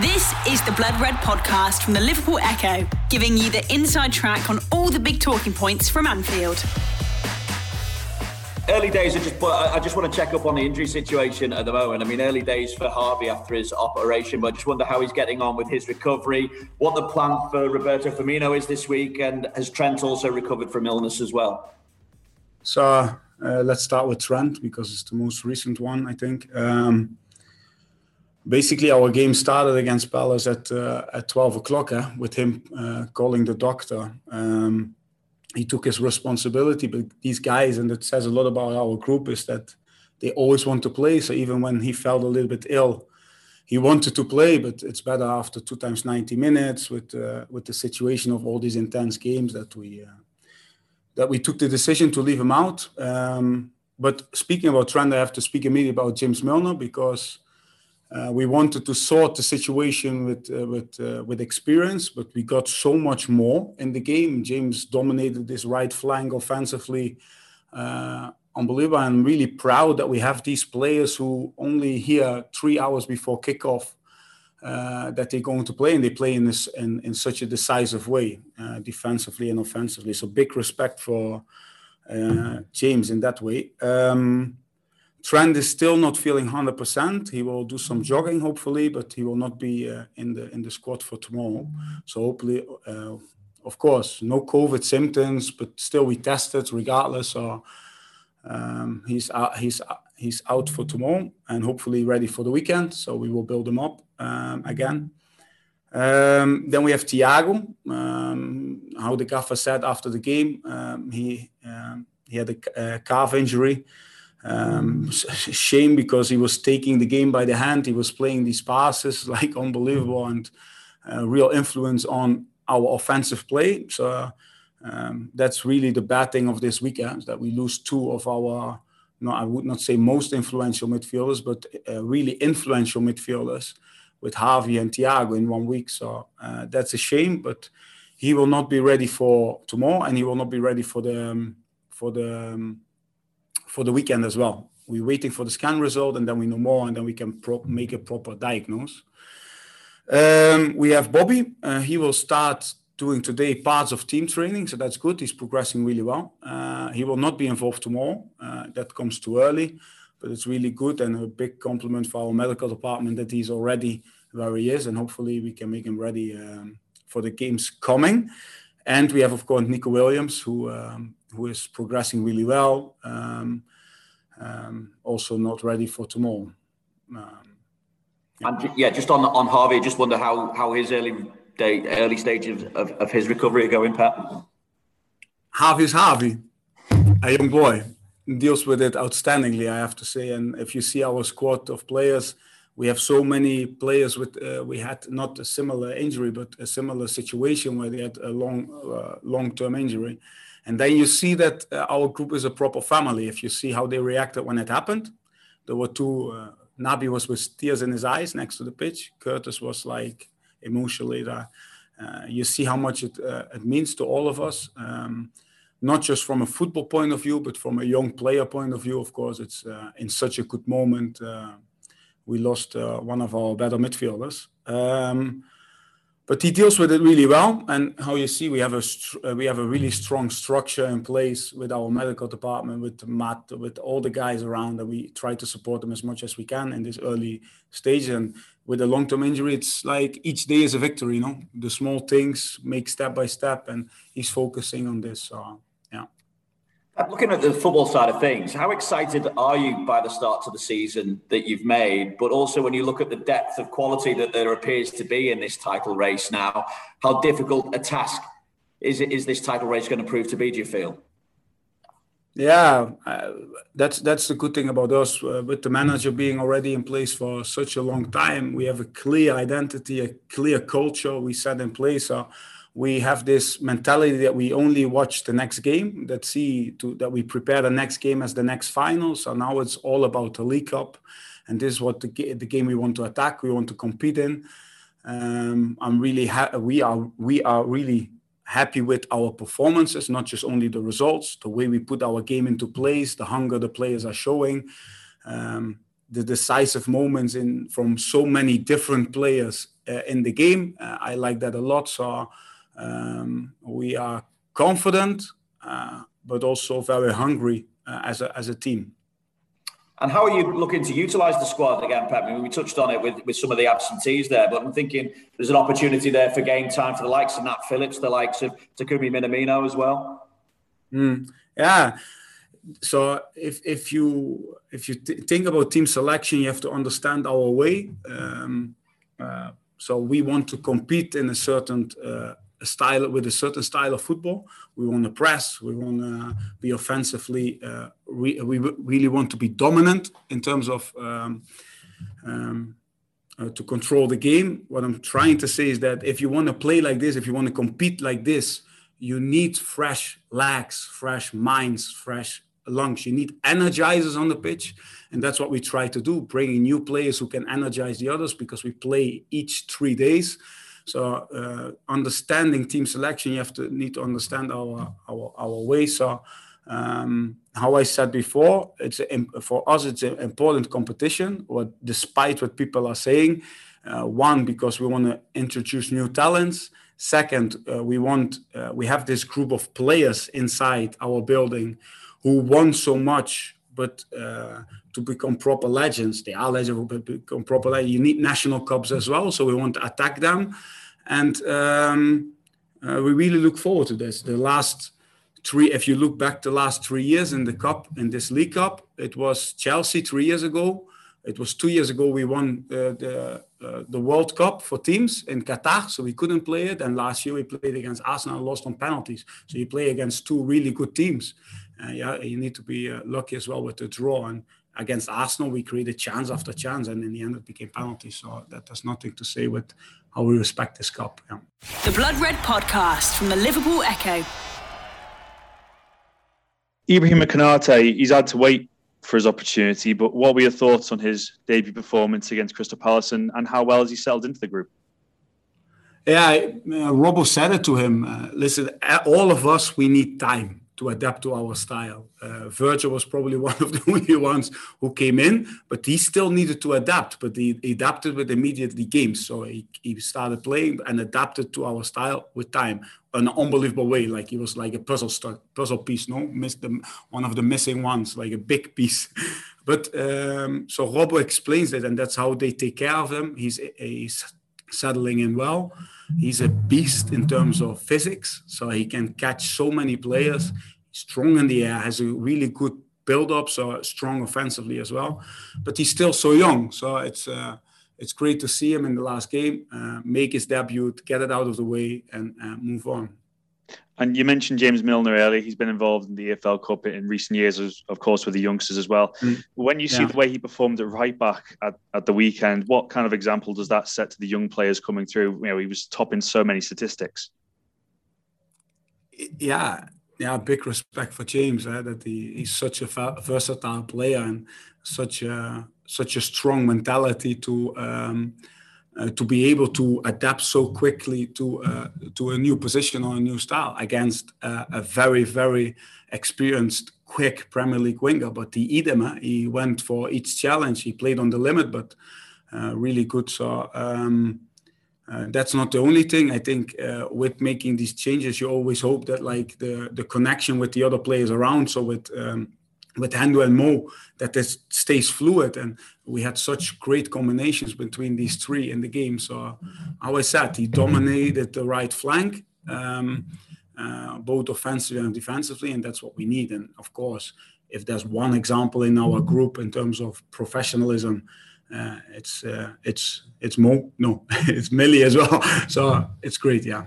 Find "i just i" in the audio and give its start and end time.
9.14-9.78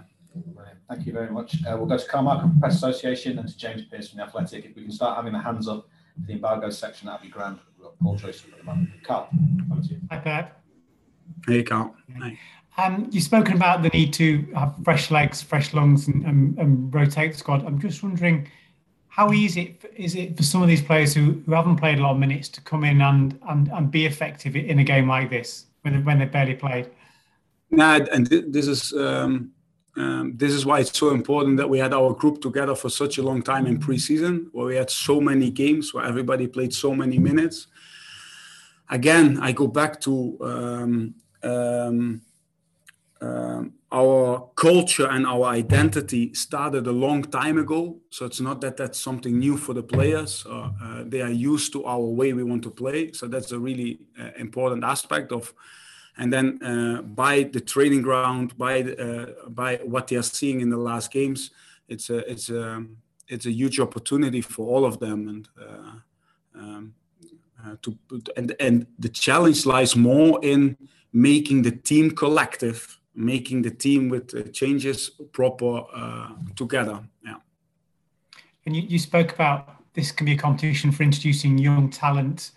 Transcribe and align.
Thank 0.88 1.08
you 1.08 1.14
very 1.14 1.32
much. 1.32 1.56
Uh, 1.66 1.76
we'll 1.78 1.88
go 1.88 1.98
to 1.98 2.08
Carl 2.08 2.24
Markham 2.24 2.60
Press 2.60 2.76
Association 2.76 3.40
and 3.40 3.48
to 3.48 3.58
James 3.58 3.86
Pearce 3.86 4.10
from 4.10 4.18
the 4.18 4.26
Athletic. 4.26 4.66
If 4.66 4.76
we 4.76 4.84
can 4.84 4.92
start 4.92 5.16
having 5.16 5.34
the 5.34 5.40
hands 5.40 5.68
up 5.68 5.90
the 6.26 6.34
embargo 6.34 6.70
section, 6.70 7.08
that'd 7.08 7.22
be 7.22 7.30
grand. 7.30 7.60
We've 7.78 7.86
got 7.86 8.00
Paul 8.00 8.16
Joyce 8.16 8.44
at 8.52 8.58
the 8.58 8.64
moment. 8.64 8.90
Carl, 9.04 9.30
over 9.72 9.82
to 9.82 9.88
you. 9.88 10.00
Hi, 10.12 10.18
Pep. 10.18 10.62
Hey, 11.48 11.64
Carl. 11.64 11.96
Hi. 12.20 12.38
Um, 12.78 13.08
you've 13.12 13.24
spoken 13.24 13.56
about 13.56 13.84
the 13.84 13.90
need 13.90 14.14
to 14.14 14.46
have 14.54 14.76
fresh 14.84 15.10
legs, 15.10 15.42
fresh 15.42 15.74
lungs, 15.74 16.08
and, 16.08 16.26
and, 16.26 16.58
and, 16.60 16.94
rotate 16.94 17.32
the 17.32 17.38
squad. 17.38 17.66
I'm 17.66 17.80
just 17.80 18.04
wondering, 18.04 18.50
how 19.08 19.32
easy 19.32 19.80
is 19.96 20.16
it 20.16 20.36
for 20.36 20.44
some 20.44 20.62
of 20.62 20.68
these 20.68 20.82
players 20.82 21.14
who, 21.14 21.42
who 21.46 21.54
haven't 21.54 21.78
played 21.78 22.00
a 22.00 22.02
lot 22.02 22.12
of 22.12 22.20
minutes 22.20 22.50
to 22.50 22.62
come 22.62 22.84
in 22.84 23.02
and, 23.02 23.40
and, 23.48 23.70
and 23.70 23.92
be 23.92 24.06
effective 24.06 24.58
in 24.58 24.80
a 24.80 24.84
game 24.84 25.08
like 25.08 25.30
this 25.30 25.68
when 25.84 25.94
they, 25.94 26.00
when 26.02 26.20
they've 26.20 26.32
barely 26.32 26.56
played? 26.56 26.90
Nah, 27.72 28.00
and 28.12 28.28
this 28.28 28.68
is 28.68 28.92
um, 28.92 29.52
um, 29.98 30.34
this 30.36 30.52
is 30.52 30.66
why 30.66 30.82
it's 30.82 30.98
so 30.98 31.12
important 31.12 31.58
that 31.58 31.70
we 31.70 31.80
had 31.80 31.94
our 31.94 32.14
group 32.14 32.42
together 32.42 32.76
for 32.76 32.90
such 32.90 33.18
a 33.18 33.24
long 33.24 33.42
time 33.42 33.66
in 33.66 33.80
preseason, 33.80 34.48
where 34.52 34.66
we 34.66 34.76
had 34.76 34.90
so 34.90 35.22
many 35.22 35.50
games, 35.50 35.94
where 35.94 36.06
everybody 36.06 36.48
played 36.48 36.74
so 36.74 36.94
many 36.94 37.18
minutes. 37.18 37.68
again, 38.90 39.40
I 39.42 39.52
go 39.52 39.68
back 39.68 40.00
to 40.02 40.38
um, 40.42 41.16
um, 41.44 42.22
um, 43.22 43.74
our 43.92 44.50
culture 44.56 45.08
and 45.08 45.26
our 45.26 45.46
identity 45.46 46.34
started 46.34 46.86
a 46.88 46.92
long 46.92 47.24
time 47.24 47.58
ago. 47.58 47.98
So 48.10 48.26
it's 48.26 48.42
not 48.42 48.60
that 48.62 48.76
that's 48.76 49.00
something 49.00 49.40
new 49.40 49.58
for 49.58 49.74
the 49.74 49.84
players. 49.84 50.46
Uh, 50.46 50.72
uh, 50.84 51.04
they 51.06 51.22
are 51.22 51.30
used 51.30 51.72
to 51.74 51.86
our 51.86 52.00
way 52.02 52.34
we 52.34 52.44
want 52.44 52.64
to 52.64 52.72
play. 52.72 53.14
So 53.14 53.28
that's 53.28 53.52
a 53.54 53.60
really 53.60 54.00
uh, 54.20 54.32
important 54.38 54.84
aspect 54.84 55.32
of. 55.32 55.54
And 56.18 56.32
then 56.32 56.64
uh, 56.64 57.02
by 57.02 57.44
the 57.44 57.60
training 57.60 58.02
ground, 58.02 58.58
by 58.58 58.84
the, 58.84 58.94
uh, 58.98 59.50
by 59.50 59.78
what 59.78 60.08
they 60.08 60.16
are 60.16 60.24
seeing 60.24 60.62
in 60.62 60.70
the 60.70 60.78
last 60.78 61.12
games, 61.12 61.52
it's 61.88 62.10
a 62.10 62.20
it's 62.32 62.50
a 62.50 62.86
it's 63.28 63.46
a 63.46 63.52
huge 63.52 63.80
opportunity 63.80 64.42
for 64.42 64.68
all 64.68 64.86
of 64.86 65.00
them. 65.00 65.28
And 65.28 65.50
uh, 65.62 66.60
um, 66.60 66.94
to 67.82 67.98
and 68.38 68.56
and 68.60 68.88
the 68.98 69.10
challenge 69.10 69.66
lies 69.66 69.96
more 69.96 70.40
in 70.42 70.78
making 71.12 71.64
the 71.64 71.72
team 71.72 72.12
collective 72.12 73.00
making 73.16 73.62
the 73.62 73.72
team 73.72 74.10
with 74.10 74.36
uh, 74.36 74.44
changes 74.52 75.10
proper 75.32 75.84
uh, 75.94 76.30
together. 76.56 77.02
Yeah. 77.24 77.36
And 78.66 78.76
you, 78.76 78.84
you 78.84 79.00
spoke 79.00 79.34
about 79.34 79.82
this 79.94 80.12
can 80.12 80.26
be 80.26 80.34
a 80.34 80.38
competition 80.38 80.92
for 80.92 81.04
introducing 81.04 81.58
young 81.58 81.90
talent. 81.90 82.52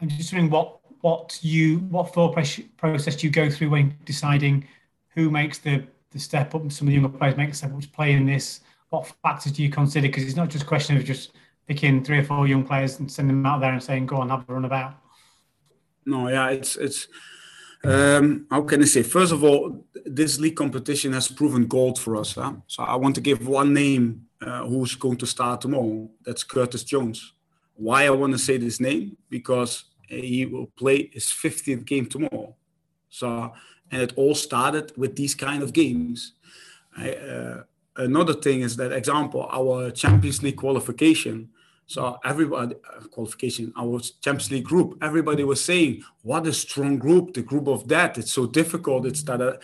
I'm 0.00 0.08
just 0.08 0.32
wondering 0.32 0.50
what 0.50 0.78
what 1.04 1.38
you 1.42 1.80
what 1.90 2.14
thought 2.14 2.32
process 2.78 3.14
do 3.16 3.26
you 3.26 3.30
go 3.30 3.50
through 3.50 3.68
when 3.68 3.94
deciding 4.06 4.66
who 5.08 5.30
makes 5.30 5.58
the 5.58 5.84
the 6.12 6.18
step 6.18 6.54
up? 6.54 6.72
Some 6.72 6.88
of 6.88 6.92
the 6.92 6.94
younger 6.94 7.10
players 7.10 7.36
make 7.36 7.50
the 7.50 7.56
step 7.56 7.74
up 7.74 7.80
to 7.82 7.88
play 7.88 8.14
in 8.14 8.24
this. 8.24 8.60
What 8.88 9.12
factors 9.22 9.52
do 9.52 9.62
you 9.62 9.68
consider? 9.68 10.08
Because 10.08 10.24
it's 10.24 10.34
not 10.34 10.48
just 10.48 10.64
a 10.64 10.66
question 10.66 10.96
of 10.96 11.04
just 11.04 11.32
picking 11.68 12.02
three 12.02 12.20
or 12.20 12.24
four 12.24 12.48
young 12.48 12.64
players 12.64 13.00
and 13.00 13.12
sending 13.12 13.36
them 13.36 13.44
out 13.44 13.60
there 13.60 13.70
and 13.70 13.82
saying, 13.82 14.06
"Go 14.06 14.16
on, 14.16 14.30
have 14.30 14.48
a 14.48 14.54
run 14.54 14.64
about." 14.64 14.94
No, 16.06 16.28
yeah, 16.28 16.48
it's 16.48 16.76
it's 16.76 17.06
um, 17.84 18.46
how 18.50 18.62
can 18.62 18.80
I 18.80 18.86
say? 18.86 19.02
First 19.02 19.32
of 19.32 19.44
all, 19.44 19.84
this 20.06 20.40
league 20.40 20.56
competition 20.56 21.12
has 21.12 21.28
proven 21.28 21.66
gold 21.66 21.98
for 21.98 22.16
us. 22.16 22.36
Huh? 22.36 22.54
So 22.66 22.82
I 22.82 22.96
want 22.96 23.14
to 23.16 23.20
give 23.20 23.46
one 23.46 23.74
name 23.74 24.24
uh, 24.40 24.64
who's 24.64 24.94
going 24.94 25.18
to 25.18 25.26
start 25.26 25.60
tomorrow. 25.60 26.08
That's 26.24 26.44
Curtis 26.44 26.82
Jones. 26.82 27.34
Why 27.74 28.06
I 28.06 28.10
want 28.10 28.32
to 28.32 28.38
say 28.38 28.56
this 28.56 28.80
name? 28.80 29.18
Because 29.28 29.84
he 30.08 30.46
will 30.46 30.66
play 30.76 31.10
his 31.12 31.26
50th 31.26 31.84
game 31.84 32.06
tomorrow. 32.06 32.54
So, 33.08 33.52
and 33.90 34.02
it 34.02 34.12
all 34.16 34.34
started 34.34 34.92
with 34.96 35.16
these 35.16 35.34
kind 35.34 35.62
of 35.62 35.72
games. 35.72 36.32
I, 36.96 37.12
uh, 37.12 37.62
another 37.96 38.34
thing 38.34 38.60
is 38.62 38.76
that 38.76 38.92
example, 38.92 39.48
our 39.50 39.90
Champions 39.90 40.42
League 40.42 40.56
qualification 40.56 41.50
so 41.86 42.18
everybody 42.24 42.76
uh, 42.76 43.00
qualification, 43.08 43.72
our 43.76 44.00
Champions 44.00 44.50
League 44.50 44.64
group, 44.64 44.98
everybody 45.02 45.44
was 45.44 45.62
saying, 45.62 46.02
"What 46.22 46.46
a 46.46 46.52
strong 46.52 46.98
group! 46.98 47.34
The 47.34 47.42
group 47.42 47.68
of 47.68 47.88
that. 47.88 48.16
It's 48.16 48.32
so 48.32 48.46
difficult. 48.46 49.06
It's 49.06 49.22
that 49.24 49.40
uh, 49.40 49.56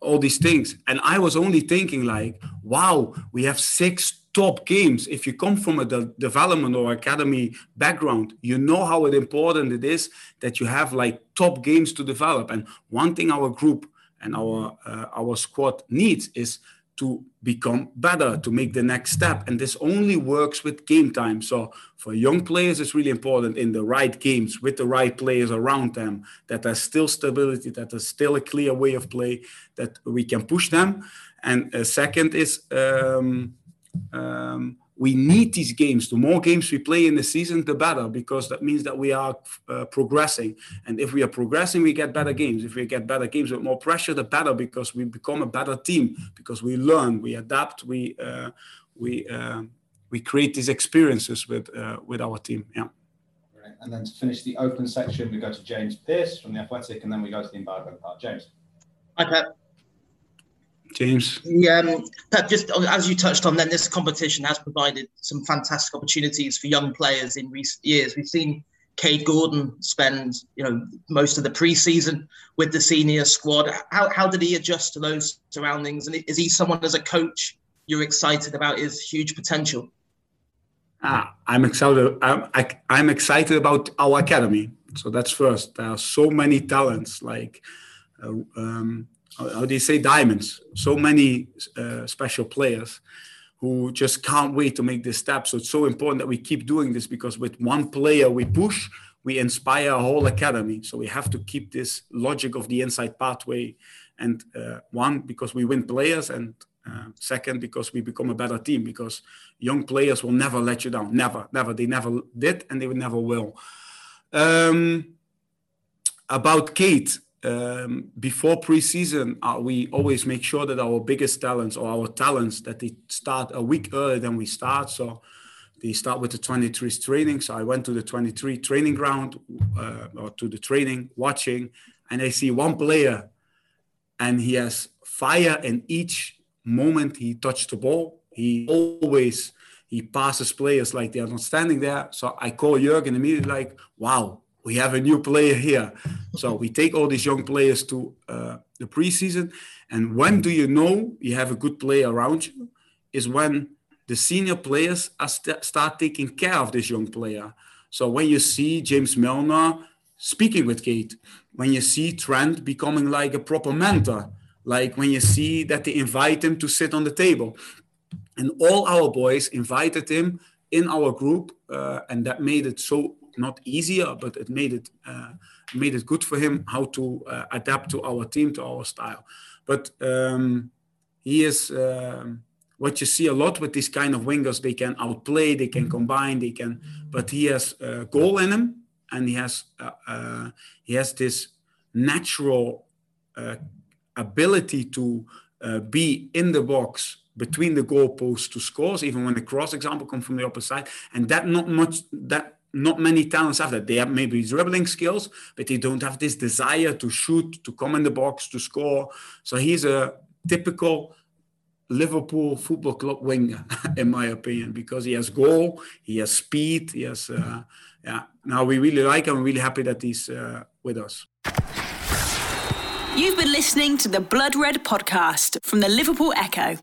all 0.00 0.18
these 0.18 0.38
things." 0.38 0.76
And 0.88 1.00
I 1.04 1.18
was 1.18 1.36
only 1.36 1.60
thinking, 1.60 2.04
like, 2.04 2.42
"Wow, 2.62 3.14
we 3.32 3.44
have 3.44 3.60
six 3.60 4.22
top 4.38 4.64
games. 4.66 5.08
If 5.08 5.26
you 5.26 5.32
come 5.32 5.56
from 5.56 5.80
a 5.80 5.84
de- 5.84 6.12
development 6.20 6.76
or 6.76 6.92
academy 6.92 7.54
background, 7.76 8.34
you 8.40 8.56
know 8.56 8.84
how 8.84 9.06
important 9.06 9.72
it 9.72 9.84
is 9.84 10.10
that 10.38 10.60
you 10.60 10.66
have 10.66 10.92
like 10.92 11.20
top 11.34 11.64
games 11.64 11.92
to 11.94 12.04
develop. 12.04 12.50
And 12.52 12.60
one 12.90 13.14
thing 13.16 13.32
our 13.32 13.50
group 13.50 13.90
and 14.22 14.36
our 14.36 14.78
uh, 14.86 15.06
our 15.20 15.34
squad 15.36 15.82
needs 15.88 16.30
is 16.34 16.60
to 16.98 17.24
become 17.42 17.90
better, 17.94 18.36
to 18.36 18.50
make 18.50 18.72
the 18.72 18.82
next 18.82 19.10
step. 19.12 19.48
And 19.48 19.58
this 19.58 19.76
only 19.80 20.16
works 20.16 20.64
with 20.64 20.86
game 20.86 21.10
time. 21.12 21.42
So 21.42 21.72
for 21.96 22.12
young 22.14 22.40
players, 22.44 22.80
it's 22.80 22.94
really 22.94 23.10
important 23.10 23.56
in 23.56 23.72
the 23.72 23.84
right 23.96 24.20
games 24.20 24.60
with 24.62 24.76
the 24.76 24.86
right 24.86 25.16
players 25.16 25.50
around 25.50 25.94
them, 25.94 26.22
that 26.46 26.62
there's 26.62 26.82
still 26.82 27.08
stability, 27.08 27.70
that 27.70 27.90
there's 27.90 28.08
still 28.08 28.34
a 28.36 28.40
clear 28.40 28.74
way 28.74 28.94
of 28.94 29.08
play, 29.10 29.42
that 29.76 29.98
we 30.04 30.24
can 30.24 30.42
push 30.44 30.70
them. 30.70 31.02
And 31.42 31.72
uh, 31.74 31.84
second 31.84 32.34
is 32.34 32.62
um, 32.72 33.54
um, 34.12 34.76
we 34.98 35.14
need 35.14 35.54
these 35.54 35.72
games. 35.72 36.08
The 36.08 36.16
more 36.16 36.40
games 36.40 36.70
we 36.72 36.78
play 36.78 37.06
in 37.06 37.14
the 37.14 37.22
season, 37.22 37.64
the 37.64 37.74
better, 37.74 38.08
because 38.08 38.48
that 38.48 38.62
means 38.62 38.82
that 38.82 38.98
we 38.98 39.12
are 39.12 39.38
uh, 39.68 39.84
progressing. 39.84 40.56
And 40.86 40.98
if 40.98 41.12
we 41.12 41.22
are 41.22 41.28
progressing, 41.28 41.82
we 41.82 41.92
get 41.92 42.12
better 42.12 42.32
games. 42.32 42.64
If 42.64 42.74
we 42.74 42.84
get 42.84 43.06
better 43.06 43.28
games 43.28 43.52
with 43.52 43.62
more 43.62 43.78
pressure, 43.78 44.12
the 44.12 44.24
better, 44.24 44.54
because 44.54 44.94
we 44.96 45.04
become 45.04 45.40
a 45.40 45.46
better 45.46 45.76
team. 45.76 46.16
Because 46.34 46.64
we 46.64 46.76
learn, 46.76 47.22
we 47.22 47.36
adapt, 47.36 47.84
we 47.84 48.16
uh, 48.22 48.50
we 48.96 49.26
uh, 49.28 49.62
we 50.10 50.20
create 50.20 50.54
these 50.54 50.68
experiences 50.68 51.48
with 51.48 51.74
uh, 51.76 51.98
with 52.04 52.20
our 52.20 52.38
team. 52.38 52.66
Yeah. 52.74 52.88
And 53.80 53.92
then 53.92 54.04
to 54.04 54.12
finish 54.12 54.42
the 54.42 54.56
open 54.56 54.88
section, 54.88 55.30
we 55.30 55.38
go 55.38 55.52
to 55.52 55.62
James 55.62 55.94
Pearce 55.94 56.40
from 56.40 56.54
the 56.54 56.60
Athletic, 56.60 57.04
and 57.04 57.12
then 57.12 57.22
we 57.22 57.30
go 57.30 57.42
to 57.42 57.48
the 57.48 57.56
embargo 57.56 57.92
part. 58.02 58.20
James. 58.20 58.48
Hi, 59.16 59.24
Pep. 59.24 59.56
James? 60.94 61.40
Yeah, 61.44 61.78
um, 61.80 62.04
Pep, 62.30 62.48
just 62.48 62.70
as 62.70 63.08
you 63.08 63.14
touched 63.14 63.46
on, 63.46 63.56
then 63.56 63.68
this 63.68 63.88
competition 63.88 64.44
has 64.44 64.58
provided 64.58 65.08
some 65.16 65.44
fantastic 65.44 65.94
opportunities 65.94 66.58
for 66.58 66.66
young 66.66 66.92
players 66.94 67.36
in 67.36 67.50
recent 67.50 67.84
years. 67.84 68.16
We've 68.16 68.26
seen 68.26 68.64
Kaide 68.96 69.24
Gordon 69.24 69.80
spend, 69.80 70.34
you 70.56 70.64
know, 70.64 70.86
most 71.08 71.38
of 71.38 71.44
the 71.44 71.50
preseason 71.50 72.26
with 72.56 72.72
the 72.72 72.80
senior 72.80 73.24
squad. 73.24 73.70
How, 73.90 74.10
how 74.10 74.26
did 74.26 74.42
he 74.42 74.56
adjust 74.56 74.92
to 74.94 75.00
those 75.00 75.40
surroundings? 75.50 76.06
And 76.06 76.16
is 76.26 76.36
he 76.36 76.48
someone 76.48 76.84
as 76.84 76.94
a 76.94 77.02
coach 77.02 77.56
you're 77.86 78.02
excited 78.02 78.54
about 78.54 78.78
his 78.78 79.00
huge 79.00 79.36
potential? 79.36 79.88
Ah, 81.02 81.36
I'm 81.46 81.64
excited. 81.64 82.18
I'm, 82.20 82.48
I, 82.54 82.60
am 82.60 82.68
i 82.90 82.98
am 82.98 83.10
excited 83.10 83.56
about 83.56 83.88
our 84.00 84.18
academy. 84.18 84.72
So 84.96 85.10
that's 85.10 85.30
first. 85.30 85.76
There 85.76 85.86
are 85.86 85.98
so 85.98 86.28
many 86.28 86.60
talents 86.60 87.22
like 87.22 87.62
uh, 88.22 88.30
um, 88.56 89.06
how 89.38 89.64
do 89.64 89.74
you 89.74 89.80
say 89.80 89.98
diamonds? 89.98 90.60
So 90.74 90.96
many 90.96 91.48
uh, 91.76 92.06
special 92.06 92.44
players 92.44 93.00
who 93.58 93.92
just 93.92 94.22
can't 94.22 94.54
wait 94.54 94.76
to 94.76 94.82
make 94.82 95.02
this 95.02 95.18
step. 95.18 95.46
So 95.46 95.56
it's 95.56 95.70
so 95.70 95.86
important 95.86 96.18
that 96.20 96.26
we 96.26 96.38
keep 96.38 96.66
doing 96.66 96.92
this 96.92 97.06
because 97.06 97.38
with 97.38 97.60
one 97.60 97.90
player 97.90 98.30
we 98.30 98.44
push 98.44 98.88
we 99.24 99.38
inspire 99.38 99.90
a 99.90 99.98
whole 99.98 100.26
academy. 100.26 100.82
So 100.82 100.96
we 100.96 101.06
have 101.08 101.28
to 101.30 101.38
keep 101.38 101.70
this 101.70 102.02
logic 102.10 102.54
of 102.54 102.68
the 102.68 102.80
inside 102.80 103.18
pathway 103.18 103.76
and 104.18 104.42
uh, 104.56 104.80
one 104.90 105.20
because 105.20 105.54
we 105.54 105.64
win 105.64 105.82
players 105.84 106.30
and 106.30 106.54
uh, 106.88 107.08
second 107.20 107.60
because 107.60 107.92
we 107.92 108.00
become 108.00 108.30
a 108.30 108.34
better 108.34 108.58
team 108.58 108.84
because 108.84 109.20
young 109.58 109.82
players 109.82 110.24
will 110.24 110.32
never 110.32 110.58
let 110.58 110.84
you 110.84 110.90
down. 110.90 111.14
Never 111.14 111.48
never. 111.52 111.74
They 111.74 111.86
never 111.86 112.20
did 112.36 112.64
and 112.70 112.80
they 112.80 112.86
never 112.86 113.18
will. 113.18 113.54
Um, 114.32 115.14
about 116.28 116.74
Kaide 116.74 117.10
um, 117.44 118.10
before 118.18 118.60
preseason, 118.60 119.38
uh, 119.42 119.58
we 119.60 119.88
always 119.88 120.26
make 120.26 120.42
sure 120.42 120.66
that 120.66 120.80
our 120.80 121.00
biggest 121.00 121.40
talents 121.40 121.76
or 121.76 121.88
our 121.88 122.08
talents 122.08 122.60
that 122.62 122.78
they 122.78 122.94
start 123.08 123.50
a 123.54 123.62
week 123.62 123.90
earlier 123.92 124.18
than 124.18 124.36
we 124.36 124.46
start. 124.46 124.90
So 124.90 125.22
they 125.80 125.92
start 125.92 126.20
with 126.20 126.32
the 126.32 126.38
23 126.38 126.90
training. 126.90 127.40
So 127.40 127.54
I 127.54 127.62
went 127.62 127.84
to 127.86 127.92
the 127.92 128.02
23 128.02 128.58
training 128.58 128.94
ground 128.94 129.38
uh, 129.78 130.08
or 130.16 130.30
to 130.30 130.48
the 130.48 130.58
training, 130.58 131.10
watching, 131.16 131.70
and 132.10 132.20
I 132.22 132.30
see 132.30 132.50
one 132.50 132.76
player, 132.76 133.28
and 134.18 134.40
he 134.40 134.54
has 134.54 134.88
fire 135.04 135.60
in 135.62 135.84
each 135.86 136.38
moment 136.64 137.16
he 137.16 137.34
touched 137.34 137.70
the 137.70 137.76
ball. 137.76 138.20
He 138.32 138.66
always 138.68 139.52
he 139.86 140.02
passes 140.02 140.52
players 140.52 140.92
like 140.92 141.12
they 141.12 141.20
are 141.20 141.26
not 141.26 141.40
standing 141.40 141.80
there. 141.80 142.08
So 142.10 142.36
I 142.38 142.50
call 142.50 142.78
Jurgen 142.78 143.16
immediately, 143.16 143.50
like, 143.50 143.78
"Wow, 143.96 144.42
we 144.64 144.74
have 144.74 144.94
a 144.94 145.00
new 145.00 145.20
player 145.20 145.54
here. 145.54 145.92
So 146.36 146.54
we 146.54 146.68
take 146.68 146.94
all 146.94 147.08
these 147.08 147.24
young 147.24 147.44
players 147.44 147.82
to 147.84 148.14
uh, 148.28 148.56
the 148.78 148.86
preseason. 148.86 149.52
And 149.90 150.14
when 150.14 150.40
do 150.40 150.50
you 150.50 150.66
know 150.66 151.16
you 151.20 151.34
have 151.34 151.50
a 151.50 151.56
good 151.56 151.78
player 151.78 152.12
around 152.12 152.46
you? 152.46 152.68
Is 153.12 153.28
when 153.28 153.70
the 154.08 154.16
senior 154.16 154.56
players 154.56 155.10
st- 155.26 155.64
start 155.64 155.98
taking 155.98 156.28
care 156.30 156.56
of 156.56 156.72
this 156.72 156.90
young 156.90 157.06
player. 157.06 157.54
So 157.90 158.08
when 158.08 158.26
you 158.26 158.38
see 158.38 158.82
James 158.82 159.16
Milner 159.16 159.78
speaking 160.16 160.66
with 160.66 160.82
Kaide, 160.82 161.14
when 161.52 161.72
you 161.72 161.80
see 161.80 162.12
Trent 162.12 162.64
becoming 162.64 163.10
like 163.10 163.34
a 163.34 163.38
proper 163.38 163.72
mentor, 163.72 164.30
like 164.64 164.96
when 164.96 165.10
you 165.10 165.20
see 165.20 165.64
that 165.64 165.84
they 165.84 165.94
invite 165.94 166.44
him 166.44 166.58
to 166.58 166.68
sit 166.68 166.92
on 166.92 167.04
the 167.04 167.10
table. 167.10 167.56
And 168.36 168.50
all 168.60 168.86
our 168.86 169.10
boys 169.10 169.48
invited 169.48 170.08
him 170.08 170.40
in 170.70 170.88
our 170.88 171.12
group, 171.12 171.52
uh, 171.70 172.00
and 172.10 172.24
that 172.26 172.42
made 172.42 172.66
it 172.66 172.78
so 172.78 173.16
not 173.38 173.60
easier, 173.64 174.14
but 174.14 174.36
it 174.36 174.48
made 174.48 174.72
it 174.72 174.90
uh, 175.06 175.32
made 175.74 175.94
it 175.94 176.06
good 176.06 176.24
for 176.24 176.38
him 176.38 176.64
how 176.68 176.84
to 176.84 177.22
uh, 177.26 177.44
adapt 177.52 177.90
to 177.90 178.02
our 178.02 178.24
team, 178.24 178.52
to 178.54 178.64
our 178.64 178.84
style. 178.84 179.24
But 179.66 179.90
um, 180.00 180.70
he 181.24 181.44
is 181.44 181.70
um, 181.70 182.42
what 182.78 183.00
you 183.00 183.06
see 183.06 183.26
a 183.26 183.32
lot 183.32 183.60
with 183.60 183.72
these 183.72 183.88
kind 183.88 184.14
of 184.14 184.22
wingers. 184.22 184.62
They 184.62 184.74
can 184.74 184.96
outplay, 184.98 185.54
they 185.54 185.68
can 185.68 185.90
combine, 185.90 186.38
they 186.38 186.52
can. 186.52 186.80
But 187.10 187.30
he 187.30 187.46
has 187.46 187.74
a 187.80 188.06
goal 188.06 188.38
in 188.38 188.52
him, 188.52 188.82
and 189.12 189.28
he 189.28 189.34
has 189.34 189.64
uh, 189.78 189.90
uh 190.06 190.50
he 190.84 190.94
has 190.94 191.12
this 191.12 191.48
natural 191.94 192.86
uh, 193.36 193.56
ability 194.16 194.84
to 194.84 195.24
uh, 195.60 195.80
be 195.80 196.30
in 196.34 196.52
the 196.52 196.62
box 196.62 197.18
between 197.36 197.74
the 197.74 197.82
goalposts 197.82 198.50
to 198.50 198.60
scores, 198.60 199.04
even 199.04 199.24
when 199.24 199.34
the 199.34 199.40
cross 199.40 199.72
example 199.72 200.06
comes 200.06 200.24
from 200.24 200.36
the 200.36 200.44
opposite 200.44 200.68
side, 200.68 200.88
and 201.14 201.28
that 201.28 201.46
not 201.46 201.68
much 201.68 202.00
that 202.12 202.57
not 202.72 203.00
many 203.00 203.24
talents 203.24 203.58
have 203.58 203.70
that. 203.70 203.86
They 203.86 203.96
have 203.96 204.10
maybe 204.10 204.42
dribbling 204.42 204.86
skills, 204.86 205.30
but 205.56 205.66
they 205.66 205.78
don't 205.78 206.02
have 206.02 206.18
this 206.18 206.36
desire 206.36 206.92
to 206.94 207.10
shoot, 207.10 207.64
to 207.64 207.72
come 207.72 207.94
in 207.94 208.02
the 208.02 208.10
box, 208.10 208.48
to 208.48 208.58
score. 208.58 209.08
So 209.42 209.56
he's 209.56 209.84
a 209.84 210.14
typical 210.46 211.14
Liverpool 211.88 212.56
Football 212.56 212.94
Club 212.94 213.18
winger, 213.22 213.64
in 213.96 214.10
my 214.10 214.26
opinion, 214.26 214.72
because 214.72 215.04
he 215.04 215.12
has 215.12 215.30
goal, 215.30 215.82
he 216.02 216.18
has 216.18 216.30
speed, 216.30 216.90
he 216.92 217.02
has. 217.02 217.30
Uh, 217.30 217.62
yeah. 218.04 218.22
Now 218.44 218.64
we 218.64 218.78
really 218.78 219.02
like 219.02 219.26
him. 219.26 219.38
I'm 219.38 219.42
really 219.42 219.60
happy 219.60 219.82
that 219.82 220.02
he's 220.02 220.28
uh, 220.28 220.64
with 220.82 220.98
us. 220.98 221.26
You've 223.16 223.36
been 223.36 223.50
listening 223.50 223.98
to 223.98 224.08
the 224.08 224.20
Blood 224.20 224.54
Red 224.54 224.84
podcast 224.84 225.58
from 225.62 225.80
the 225.80 225.88
Liverpool 225.88 226.32
Echo. 226.36 226.78